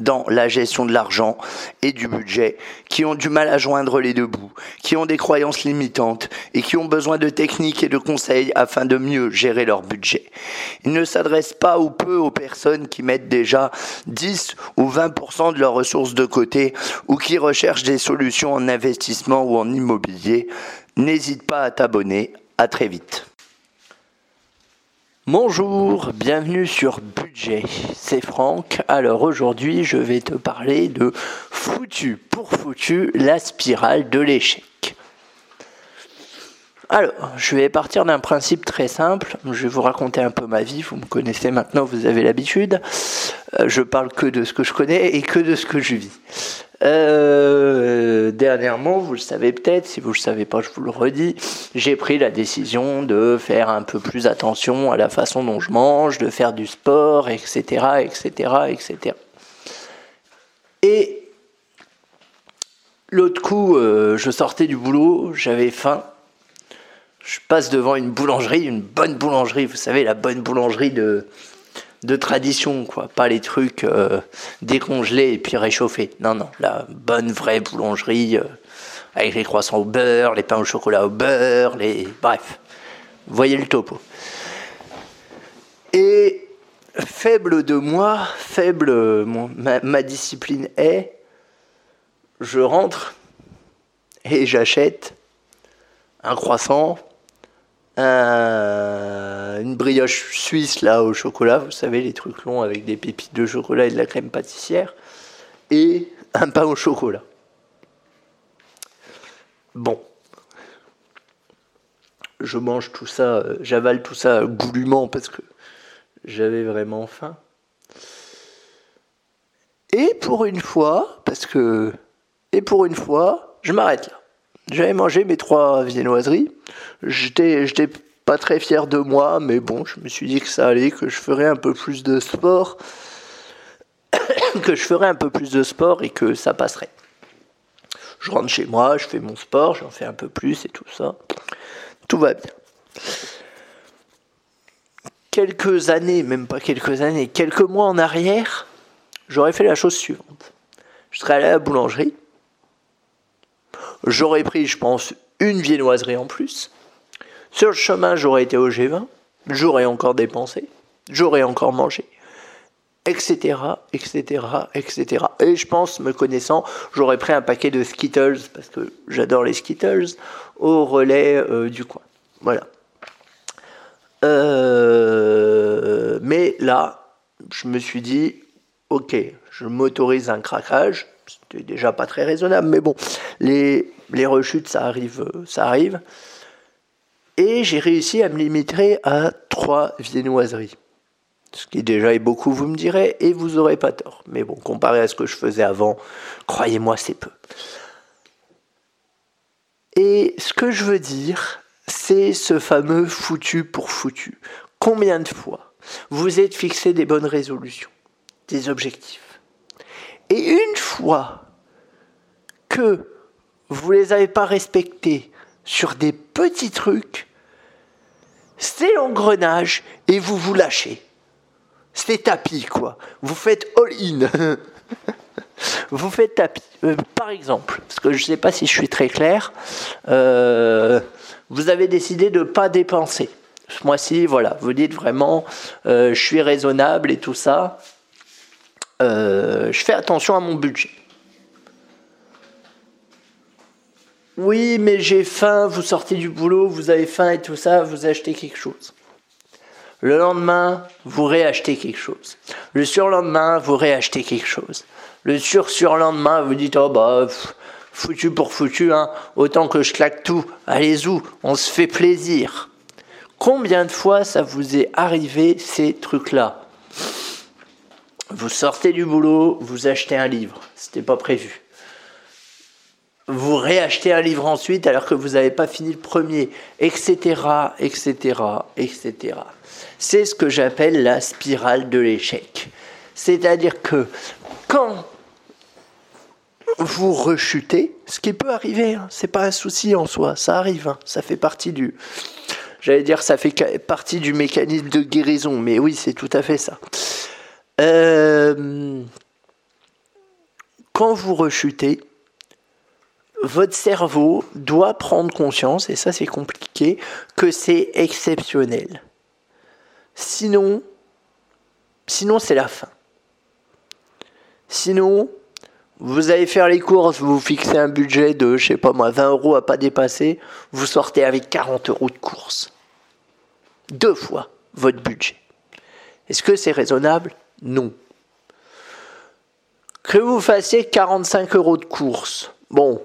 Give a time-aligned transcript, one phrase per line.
[0.00, 1.36] dans la gestion de l'argent
[1.82, 2.56] et du budget,
[2.88, 6.62] qui ont du mal à joindre les deux bouts, qui ont des croyances limitantes et
[6.62, 10.30] qui ont besoin de techniques et de conseils afin de mieux gérer leur budget.
[10.84, 13.70] Il ne s'adresse pas ou peu aux personnes qui mettent déjà
[14.06, 16.74] 10 ou 20% de leurs ressources de côté
[17.08, 20.48] ou qui recherchent des solutions en investissement ou en immobilier.
[20.96, 22.32] N'hésite pas à t'abonner.
[22.58, 23.29] À très vite.
[25.32, 27.62] Bonjour, bienvenue sur Budget,
[27.94, 28.82] c'est Franck.
[28.88, 34.96] Alors aujourd'hui je vais te parler de foutu pour foutu la spirale de l'échec.
[36.88, 39.36] Alors, je vais partir d'un principe très simple.
[39.44, 40.82] Je vais vous raconter un peu ma vie.
[40.82, 42.82] Vous me connaissez maintenant, vous avez l'habitude.
[43.60, 45.94] Euh, je parle que de ce que je connais et que de ce que je
[45.94, 46.10] vis.
[46.82, 47.79] Euh,
[48.40, 51.36] dernièrement, vous le savez peut-être, si vous ne le savez pas, je vous le redis,
[51.74, 55.70] j'ai pris la décision de faire un peu plus attention à la façon dont je
[55.70, 57.60] mange, de faire du sport, etc.,
[58.00, 59.14] etc., etc.
[60.82, 61.22] Et
[63.10, 66.02] l'autre coup, euh, je sortais du boulot, j'avais faim.
[67.22, 71.26] Je passe devant une boulangerie, une bonne boulangerie, vous savez, la bonne boulangerie de,
[72.02, 73.08] de tradition, quoi.
[73.08, 74.20] Pas les trucs euh,
[74.62, 76.10] décongelés et puis réchauffés.
[76.20, 78.44] Non, non, la bonne vraie boulangerie euh,
[79.14, 82.08] avec les croissants au beurre, les pains au chocolat au beurre, les.
[82.22, 82.58] Bref.
[83.26, 84.00] voyez le topo.
[85.92, 86.48] Et
[86.94, 89.24] faible de moi, faible
[89.56, 91.12] ma discipline est,
[92.40, 93.14] je rentre
[94.24, 95.14] et j'achète
[96.22, 96.98] un croissant
[97.98, 103.46] une brioche suisse là au chocolat, vous savez, les trucs longs avec des pépites de
[103.46, 104.94] chocolat et de la crème pâtissière,
[105.70, 107.22] et un pain au chocolat.
[109.74, 110.00] Bon.
[112.40, 115.42] Je mange tout ça, euh, j'avale tout ça goulûment parce que
[116.24, 117.36] j'avais vraiment faim.
[119.92, 121.92] Et pour une fois, parce que.
[122.52, 124.19] Et pour une fois, je m'arrête là.
[124.70, 126.50] J'avais mangé mes trois viennoiseries.
[127.02, 127.88] J'étais, j'étais
[128.24, 131.08] pas très fier de moi, mais bon, je me suis dit que ça allait, que
[131.08, 132.78] je ferais un peu plus de sport,
[134.62, 136.90] que je ferais un peu plus de sport et que ça passerait.
[138.20, 140.84] Je rentre chez moi, je fais mon sport, j'en fais un peu plus et tout
[140.96, 141.16] ça.
[142.06, 142.52] Tout va bien.
[145.30, 148.66] Quelques années, même pas quelques années, quelques mois en arrière,
[149.28, 150.52] j'aurais fait la chose suivante.
[151.10, 152.14] Je serais allé à la boulangerie,
[154.06, 156.70] J'aurais pris, je pense, une viennoiserie en plus.
[157.50, 159.06] Sur le chemin, j'aurais été au G20.
[159.48, 160.68] J'aurais encore dépensé.
[161.10, 162.04] J'aurais encore mangé.
[163.06, 163.56] Etc,
[163.92, 165.24] etc, etc.
[165.40, 169.54] Et je pense, me connaissant, j'aurais pris un paquet de Skittles, parce que j'adore les
[169.54, 170.16] Skittles,
[170.58, 172.02] au relais euh, du coin.
[172.42, 172.66] Voilà.
[174.24, 177.16] Euh, mais là,
[177.52, 178.36] je me suis dit,
[178.90, 179.16] ok,
[179.50, 182.94] je m'autorise un craquage, c'était déjà pas très raisonnable, mais bon,
[183.38, 186.00] les, les rechutes, ça arrive, ça arrive.
[187.36, 190.76] Et j'ai réussi à me limiter à trois viennoiseries.
[191.52, 194.22] Ce qui déjà est beaucoup, vous me direz, et vous n'aurez pas tort.
[194.28, 195.96] Mais bon, comparé à ce que je faisais avant,
[196.46, 197.30] croyez-moi, c'est peu.
[199.96, 204.38] Et ce que je veux dire, c'est ce fameux foutu pour foutu.
[204.78, 205.74] Combien de fois
[206.10, 207.90] vous êtes fixé des bonnes résolutions,
[208.48, 209.29] des objectifs?
[210.30, 211.42] Et une fois
[212.68, 213.06] que
[213.68, 215.30] vous ne les avez pas respectés
[215.64, 217.28] sur des petits trucs,
[218.58, 221.02] c'est l'engrenage et vous vous lâchez.
[221.92, 222.98] C'est tapis, quoi.
[223.22, 224.28] Vous faites all-in.
[225.90, 226.62] vous faites tapis.
[226.84, 229.52] Euh, par exemple, parce que je ne sais pas si je suis très clair,
[230.08, 231.00] euh,
[231.48, 233.28] vous avez décidé de ne pas dépenser.
[233.68, 235.44] Ce mois-ci, voilà, vous dites vraiment,
[235.86, 237.78] euh, je suis raisonnable et tout ça.
[239.00, 240.90] Euh, je fais attention à mon budget.
[244.36, 248.06] Oui, mais j'ai faim, vous sortez du boulot, vous avez faim et tout ça, vous
[248.06, 248.94] achetez quelque chose.
[250.00, 252.38] Le lendemain, vous réachetez quelque chose.
[252.72, 254.84] Le surlendemain, vous réachetez quelque chose.
[255.24, 257.26] Le sur-surlendemain, vous dites, oh bah,
[257.92, 262.70] foutu pour foutu, hein, autant que je claque tout, allez-y, on se fait plaisir.
[263.38, 266.59] Combien de fois ça vous est arrivé ces trucs-là?
[268.30, 271.62] Vous sortez du boulot, vous achetez un livre, c'était pas prévu.
[273.26, 277.42] Vous réachetez un livre ensuite alors que vous n'avez pas fini le premier, etc.,
[277.78, 278.42] etc.,
[278.76, 279.14] etc.
[279.98, 282.68] C'est ce que j'appelle la spirale de l'échec.
[283.14, 284.06] C'est-à-dire que
[284.68, 285.04] quand
[286.78, 290.88] vous rechutez, ce qui peut arriver, hein, c'est pas un souci en soi, ça arrive,
[290.88, 291.94] hein, ça fait partie du,
[292.80, 296.58] j'allais dire, ça fait partie du mécanisme de guérison, mais oui, c'est tout à fait
[296.58, 296.78] ça.
[297.80, 299.02] Euh,
[300.92, 302.00] quand vous rechutez,
[303.42, 306.98] votre cerveau doit prendre conscience, et ça c'est compliqué,
[307.36, 309.02] que c'est exceptionnel.
[310.14, 310.82] Sinon,
[312.06, 312.88] sinon c'est la fin.
[314.68, 315.30] Sinon,
[316.00, 319.30] vous allez faire les courses, vous fixez un budget de, je sais pas moi, 20
[319.30, 320.38] euros à pas dépasser,
[320.72, 322.72] vous sortez avec 40 euros de course.
[323.90, 325.36] Deux fois votre budget.
[326.28, 327.34] Est-ce que c'est raisonnable?
[327.62, 327.92] Non.
[330.02, 333.02] Que vous fassiez 45 euros de course, bon,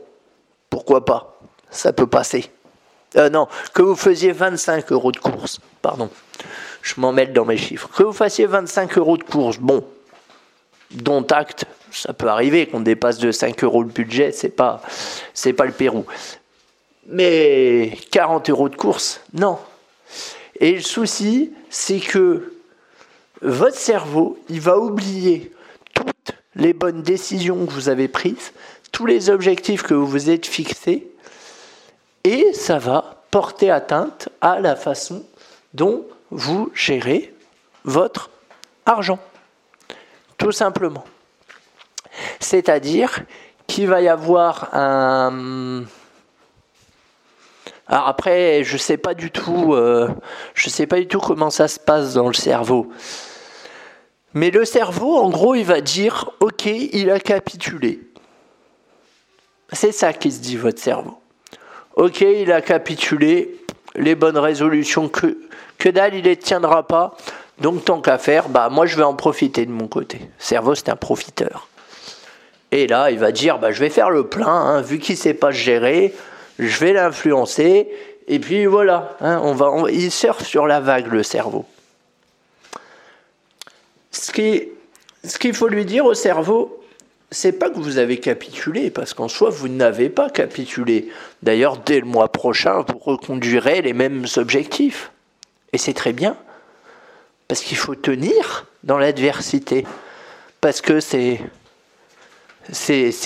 [0.69, 2.49] pourquoi pas Ça peut passer.
[3.17, 6.09] Euh, non, que vous faisiez 25 euros de course, pardon,
[6.81, 7.89] je m'en mêle dans mes chiffres.
[7.95, 9.85] Que vous fassiez 25 euros de course, bon,
[10.91, 14.81] dont acte, ça peut arriver qu'on dépasse de 5 euros le budget, c'est pas,
[15.33, 16.05] c'est pas le Pérou.
[17.07, 19.59] Mais 40 euros de course, non.
[20.59, 22.54] Et le souci, c'est que
[23.41, 25.51] votre cerveau, il va oublier
[25.93, 28.53] toutes les bonnes décisions que vous avez prises,
[28.91, 31.07] tous les objectifs que vous vous êtes fixés,
[32.23, 35.25] et ça va porter atteinte à la façon
[35.73, 37.33] dont vous gérez
[37.83, 38.29] votre
[38.85, 39.19] argent.
[40.37, 41.03] Tout simplement.
[42.39, 43.23] C'est-à-dire
[43.67, 45.83] qu'il va y avoir un...
[47.87, 50.09] Alors après, je sais pas du tout, euh,
[50.53, 52.89] je sais pas du tout comment ça se passe dans le cerveau.
[54.33, 57.99] Mais le cerveau, en gros, il va dire, ok, il a capitulé.
[59.71, 61.17] C'est ça qui se dit votre cerveau.
[61.95, 63.61] Ok, il a capitulé.
[63.95, 65.37] Les bonnes résolutions que
[65.77, 67.15] que dalle, il les tiendra pas.
[67.59, 70.19] Donc tant qu'à faire, bah moi je vais en profiter de mon côté.
[70.37, 71.69] Cerveau c'est un profiteur.
[72.71, 75.33] Et là, il va dire, bah, je vais faire le plein, hein, vu qu'il sait
[75.33, 76.13] pas gérer,
[76.59, 77.89] je vais l'influencer,
[78.27, 81.65] et puis voilà, hein, on va, il surfe sur la vague, le cerveau.
[84.11, 86.81] Ce qu'il faut lui dire au cerveau,
[87.31, 91.09] c'est pas que vous avez capitulé, parce qu'en soi, vous n'avez pas capitulé.
[91.43, 95.11] D'ailleurs, dès le mois prochain, vous reconduirez les mêmes objectifs.
[95.73, 96.37] Et c'est très bien,
[97.47, 99.85] parce qu'il faut tenir dans l'adversité,
[100.61, 101.39] parce que c'est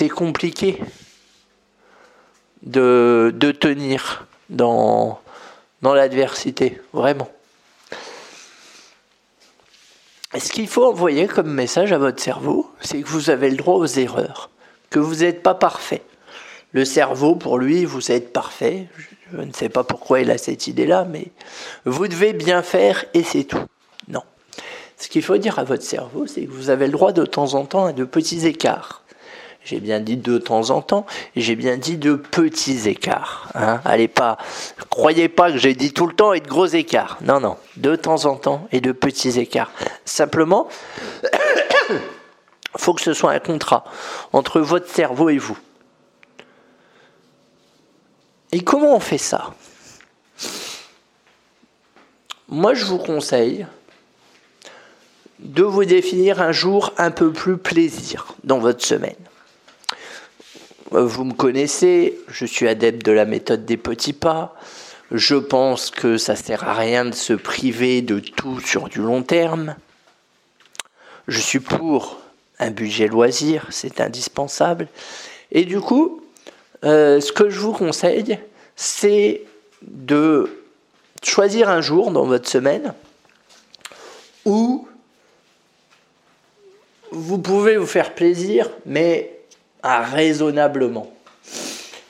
[0.08, 0.80] compliqué
[2.62, 5.20] de, tenir dans,
[5.82, 7.30] dans l'adversité, vraiment.
[10.38, 13.74] Ce qu'il faut envoyer comme message à votre cerveau, c'est que vous avez le droit
[13.74, 14.50] aux erreurs,
[14.88, 16.02] que vous n'êtes pas parfait.
[16.72, 18.86] Le cerveau, pour lui, vous êtes parfait.
[19.32, 21.26] Je ne sais pas pourquoi il a cette idée-là, mais
[21.84, 23.64] vous devez bien faire et c'est tout.
[24.06, 24.22] Non.
[24.96, 27.54] Ce qu'il faut dire à votre cerveau, c'est que vous avez le droit de temps
[27.54, 29.02] en temps à de petits écarts.
[29.62, 33.50] J'ai bien dit de temps en temps, j'ai bien dit de petits écarts.
[33.54, 33.80] Hein.
[33.84, 34.38] Allez pas,
[34.88, 37.18] croyez pas que j'ai dit tout le temps et de gros écarts.
[37.22, 39.70] Non, non, de temps en temps et de petits écarts.
[40.04, 40.68] Simplement,
[42.76, 43.84] faut que ce soit un contrat
[44.32, 45.58] entre votre cerveau et vous.
[48.52, 49.54] Et comment on fait ça?
[52.48, 53.66] Moi, je vous conseille
[55.38, 59.14] de vous définir un jour un peu plus plaisir dans votre semaine.
[60.90, 64.56] Vous me connaissez, je suis adepte de la méthode des petits pas.
[65.12, 69.22] Je pense que ça sert à rien de se priver de tout sur du long
[69.22, 69.76] terme.
[71.28, 72.20] Je suis pour
[72.58, 74.88] un budget loisir, c'est indispensable.
[75.52, 76.24] Et du coup,
[76.84, 78.40] euh, ce que je vous conseille,
[78.74, 79.42] c'est
[79.82, 80.60] de
[81.22, 82.94] choisir un jour dans votre semaine
[84.44, 84.88] où
[87.12, 89.39] vous pouvez vous faire plaisir, mais
[89.82, 91.12] raisonnablement.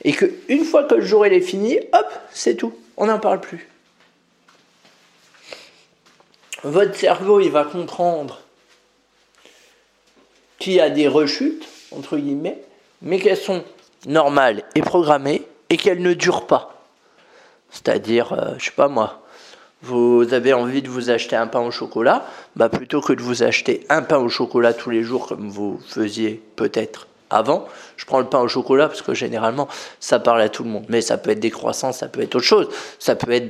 [0.03, 3.39] Et que une fois que le jour est fini, hop, c'est tout, on n'en parle
[3.39, 3.67] plus.
[6.63, 8.41] Votre cerveau, il va comprendre
[10.59, 12.61] qu'il y a des rechutes, entre guillemets,
[13.01, 13.63] mais qu'elles sont
[14.05, 16.85] normales et programmées et qu'elles ne durent pas.
[17.71, 19.21] C'est-à-dire, euh, je sais pas moi,
[19.81, 22.25] vous avez envie de vous acheter un pain au chocolat,
[22.55, 25.79] bah plutôt que de vous acheter un pain au chocolat tous les jours comme vous
[25.87, 27.67] faisiez peut-être avant.
[27.97, 29.67] Je prends le pain au chocolat parce que généralement
[29.99, 30.85] ça parle à tout le monde.
[30.89, 32.69] Mais ça peut être des croissants, ça peut être autre chose.
[32.99, 33.47] Ça peut être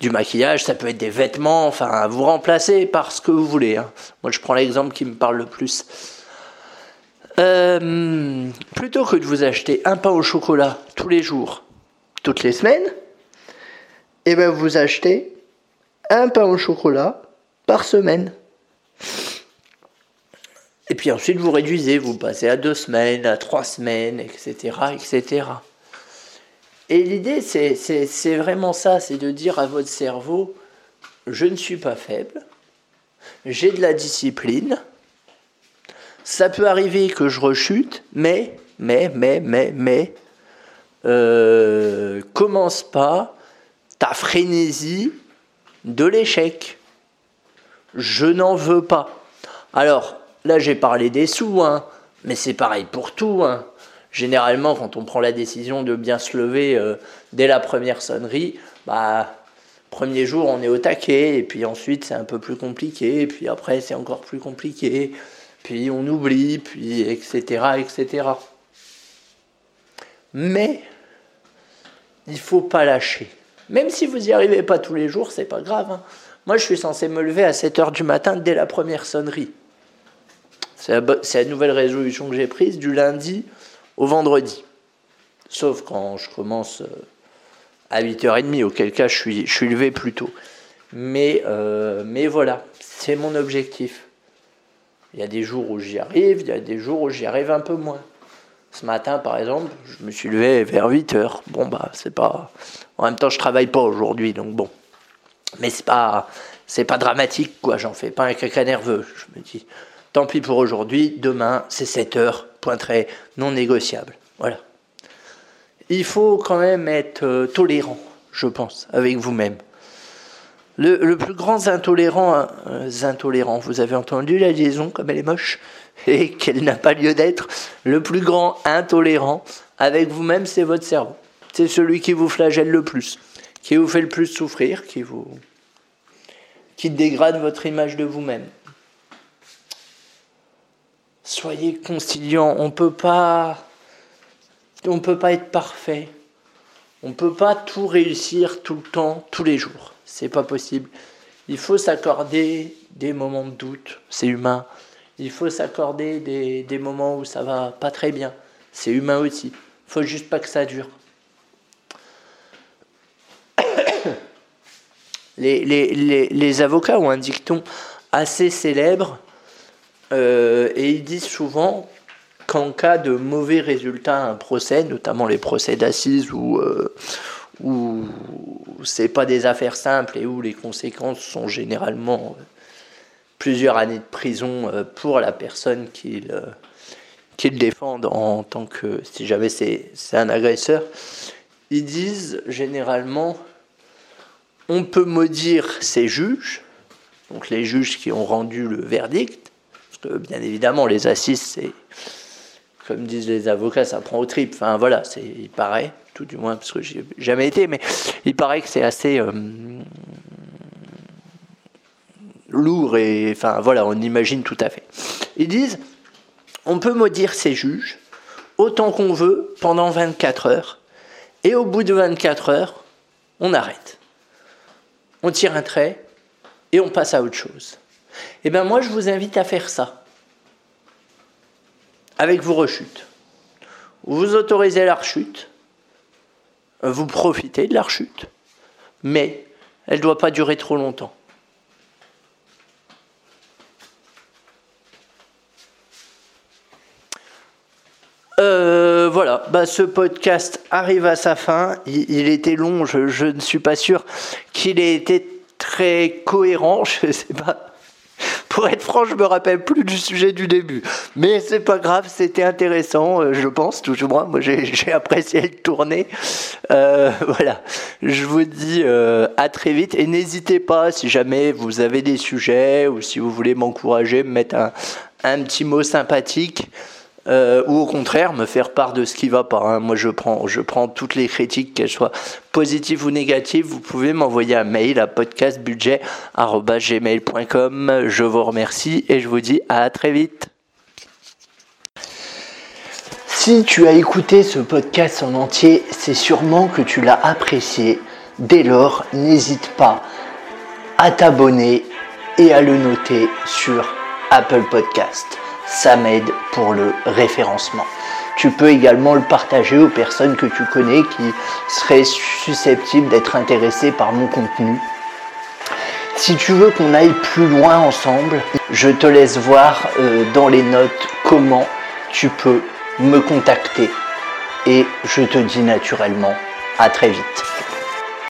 [0.00, 1.66] du maquillage, ça peut être des vêtements.
[1.66, 3.76] Enfin, vous remplacez par ce que vous voulez.
[3.76, 3.90] Hein.
[4.22, 5.86] Moi, je prends l'exemple qui me parle le plus.
[7.38, 11.62] Euh, plutôt que de vous acheter un pain au chocolat tous les jours,
[12.24, 12.86] toutes les semaines,
[14.24, 15.32] et eh bien vous achetez
[16.10, 17.22] un pain au chocolat
[17.66, 18.32] par semaine.
[20.90, 24.76] Et puis ensuite vous réduisez, vous passez à deux semaines, à trois semaines, etc.
[24.92, 25.46] etc.
[26.88, 30.54] Et l'idée, c'est vraiment ça, c'est de dire à votre cerveau,
[31.26, 32.46] je ne suis pas faible,
[33.44, 34.78] j'ai de la discipline,
[36.24, 40.14] ça peut arriver que je rechute, mais, mais, mais, mais, mais,
[41.04, 43.36] euh, commence pas
[43.98, 45.12] ta frénésie
[45.84, 46.78] de l'échec.
[47.94, 49.24] Je n'en veux pas.
[49.72, 51.84] Alors, là j'ai parlé des sous, hein,
[52.24, 53.42] mais c'est pareil pour tout.
[53.44, 53.64] Hein.
[54.12, 56.96] Généralement, quand on prend la décision de bien se lever euh,
[57.32, 59.34] dès la première sonnerie, bah,
[59.90, 63.26] premier jour on est au taquet, et puis ensuite c'est un peu plus compliqué, et
[63.26, 65.12] puis après c'est encore plus compliqué,
[65.62, 67.64] puis on oublie, puis etc.
[67.78, 68.28] etc.
[70.34, 70.82] Mais
[72.26, 73.28] il faut pas lâcher.
[73.70, 75.90] Même si vous n'y arrivez pas tous les jours, c'est pas grave.
[75.90, 76.02] Hein.
[76.46, 79.50] Moi, je suis censé me lever à 7 h du matin dès la première sonnerie.
[80.78, 80.92] C'est
[81.34, 83.44] la, nouvelle résolution que j'ai prise du lundi
[83.96, 84.64] au vendredi.
[85.48, 86.86] Sauf quand je commence euh,
[87.90, 90.30] à 8h30, auquel cas je suis, je suis levé plus tôt.
[90.92, 94.06] Mais, euh, mais voilà, c'est mon objectif.
[95.14, 97.26] Il y a des jours où j'y arrive, il y a des jours où j'y
[97.26, 98.00] arrive un peu moins.
[98.70, 102.52] Ce matin, par exemple, je me suis levé vers 8 h Bon, bah, c'est pas.
[102.98, 104.68] En même temps, je travaille pas aujourd'hui, donc bon.
[105.58, 106.28] Mais c'est pas,
[106.66, 107.78] c'est pas dramatique, quoi.
[107.78, 109.06] J'en fais pas un caca nerveux.
[109.16, 109.66] Je me dis,
[110.18, 111.14] tant pis pour aujourd'hui.
[111.16, 113.06] Demain, c'est 7 heures, point très
[113.36, 114.16] non négociable.
[114.40, 114.58] Voilà.
[115.90, 118.00] Il faut quand même être euh, tolérant,
[118.32, 119.54] je pense, avec vous-même.
[120.76, 125.60] Le, plus grand intolérant, euh, intolérant, vous avez entendu la liaison comme elle est moche
[126.08, 127.46] et qu'elle n'a pas lieu d'être.
[127.84, 129.44] Le plus grand intolérant
[129.78, 131.14] avec vous-même, c'est votre cerveau.
[131.52, 133.20] C'est celui qui vous flagelle le plus,
[133.62, 135.28] qui vous fait le plus souffrir, qui vous
[136.78, 138.46] qui dégrade votre image de vous-même.
[141.28, 143.58] Soyez conciliant, on peut pas
[144.86, 146.08] on peut pas être parfait.
[147.02, 150.88] On peut pas tout réussir tout le temps, tous les jours c'est pas possible.
[151.48, 154.66] Il faut s'accorder des moments de doute, c'est humain.
[155.18, 158.32] Il faut s'accorder des, moments où ça va pas très bien,
[158.72, 159.52] c'est humain aussi.
[159.86, 160.88] Faut juste pas que ça dure.
[165.36, 165.64] Les,
[166.30, 167.62] les, avocats ont un dicton
[168.10, 169.18] assez célèbre
[170.12, 171.88] euh, et ils disent souvent
[172.48, 176.94] qu'en cas de mauvais résultat à un procès, notamment les procès d'assises ou, euh,
[177.62, 178.06] où
[178.84, 182.42] c'est pas des affaires simples et où les conséquences sont généralement euh,
[183.38, 186.42] plusieurs années de prison euh, pour la personne qui le,
[187.36, 190.82] qui défendent en tant que si jamais c'est un agresseur.
[191.70, 193.36] Ils disent généralement
[194.70, 196.62] on peut maudire ces juges,
[197.30, 199.47] donc les juges qui ont rendu le verdict,
[200.00, 201.72] que bien évidemment les assises c'est
[202.88, 204.54] comme disent les avocats, ça prend au trip.
[204.54, 207.80] Enfin voilà, c'est, il paraît, tout du moins parce que j'ai jamais été, mais
[208.24, 209.30] il paraît que c'est assez euh,
[212.48, 214.84] lourd et enfin voilà, on imagine tout à fait.
[215.36, 215.78] Ils disent,
[216.64, 217.98] on peut maudire ces juges
[218.56, 220.78] autant qu'on veut pendant 24 heures,
[221.44, 222.84] et au bout de 24 heures,
[223.38, 223.98] on arrête,
[225.22, 226.02] on tire un trait
[226.72, 227.78] et on passe à autre chose.
[228.44, 230.04] Eh bien moi, je vous invite à faire ça
[232.18, 233.06] avec vos rechutes.
[234.04, 235.48] Vous autorisez la rechute,
[236.82, 238.26] vous profitez de la rechute,
[239.02, 239.44] mais
[239.86, 241.14] elle ne doit pas durer trop longtemps.
[248.38, 251.76] Euh, voilà, bah, ce podcast arrive à sa fin.
[251.86, 254.04] Il, était long, je, ne suis pas sûr
[254.52, 256.84] qu'il ait été très cohérent.
[257.00, 257.67] Je ne sais pas
[258.58, 260.82] pour être franc, je me rappelle plus du sujet du début.
[261.14, 264.24] Mais c'est pas grave, c'était intéressant, euh, je pense, toujours moins.
[264.24, 266.08] Moi, j'ai apprécié le tourner.
[266.72, 267.62] Euh, voilà.
[268.02, 272.16] Je vous dis euh, à très vite et n'hésitez pas si jamais vous avez des
[272.16, 274.72] sujets ou si vous voulez m'encourager, me mettre un,
[275.22, 276.68] un petit mot sympathique.
[277.28, 279.60] Euh, ou au contraire me faire part de ce qui va pas.
[279.60, 279.78] Hein.
[279.80, 282.12] Moi, je prends, je prends toutes les critiques, qu'elles soient
[282.52, 283.66] positives ou négatives.
[283.66, 288.04] Vous pouvez m'envoyer un mail à podcastbudget@gmail.com.
[288.06, 290.48] Je vous remercie et je vous dis à très vite.
[293.26, 298.00] Si tu as écouté ce podcast en entier, c'est sûrement que tu l'as apprécié.
[298.38, 300.02] Dès lors, n'hésite pas
[300.96, 301.84] à t'abonner
[302.38, 303.94] et à le noter sur
[304.30, 305.26] Apple Podcast.
[305.70, 307.84] Ça m'aide pour le référencement.
[308.36, 311.32] Tu peux également le partager aux personnes que tu connais qui
[311.68, 314.78] seraient susceptibles d'être intéressées par mon contenu.
[316.16, 320.62] Si tu veux qu'on aille plus loin ensemble, je te laisse voir euh, dans les
[320.62, 321.66] notes comment
[322.10, 322.62] tu peux
[322.98, 323.90] me contacter.
[324.66, 326.34] Et je te dis naturellement
[326.78, 327.57] à très vite.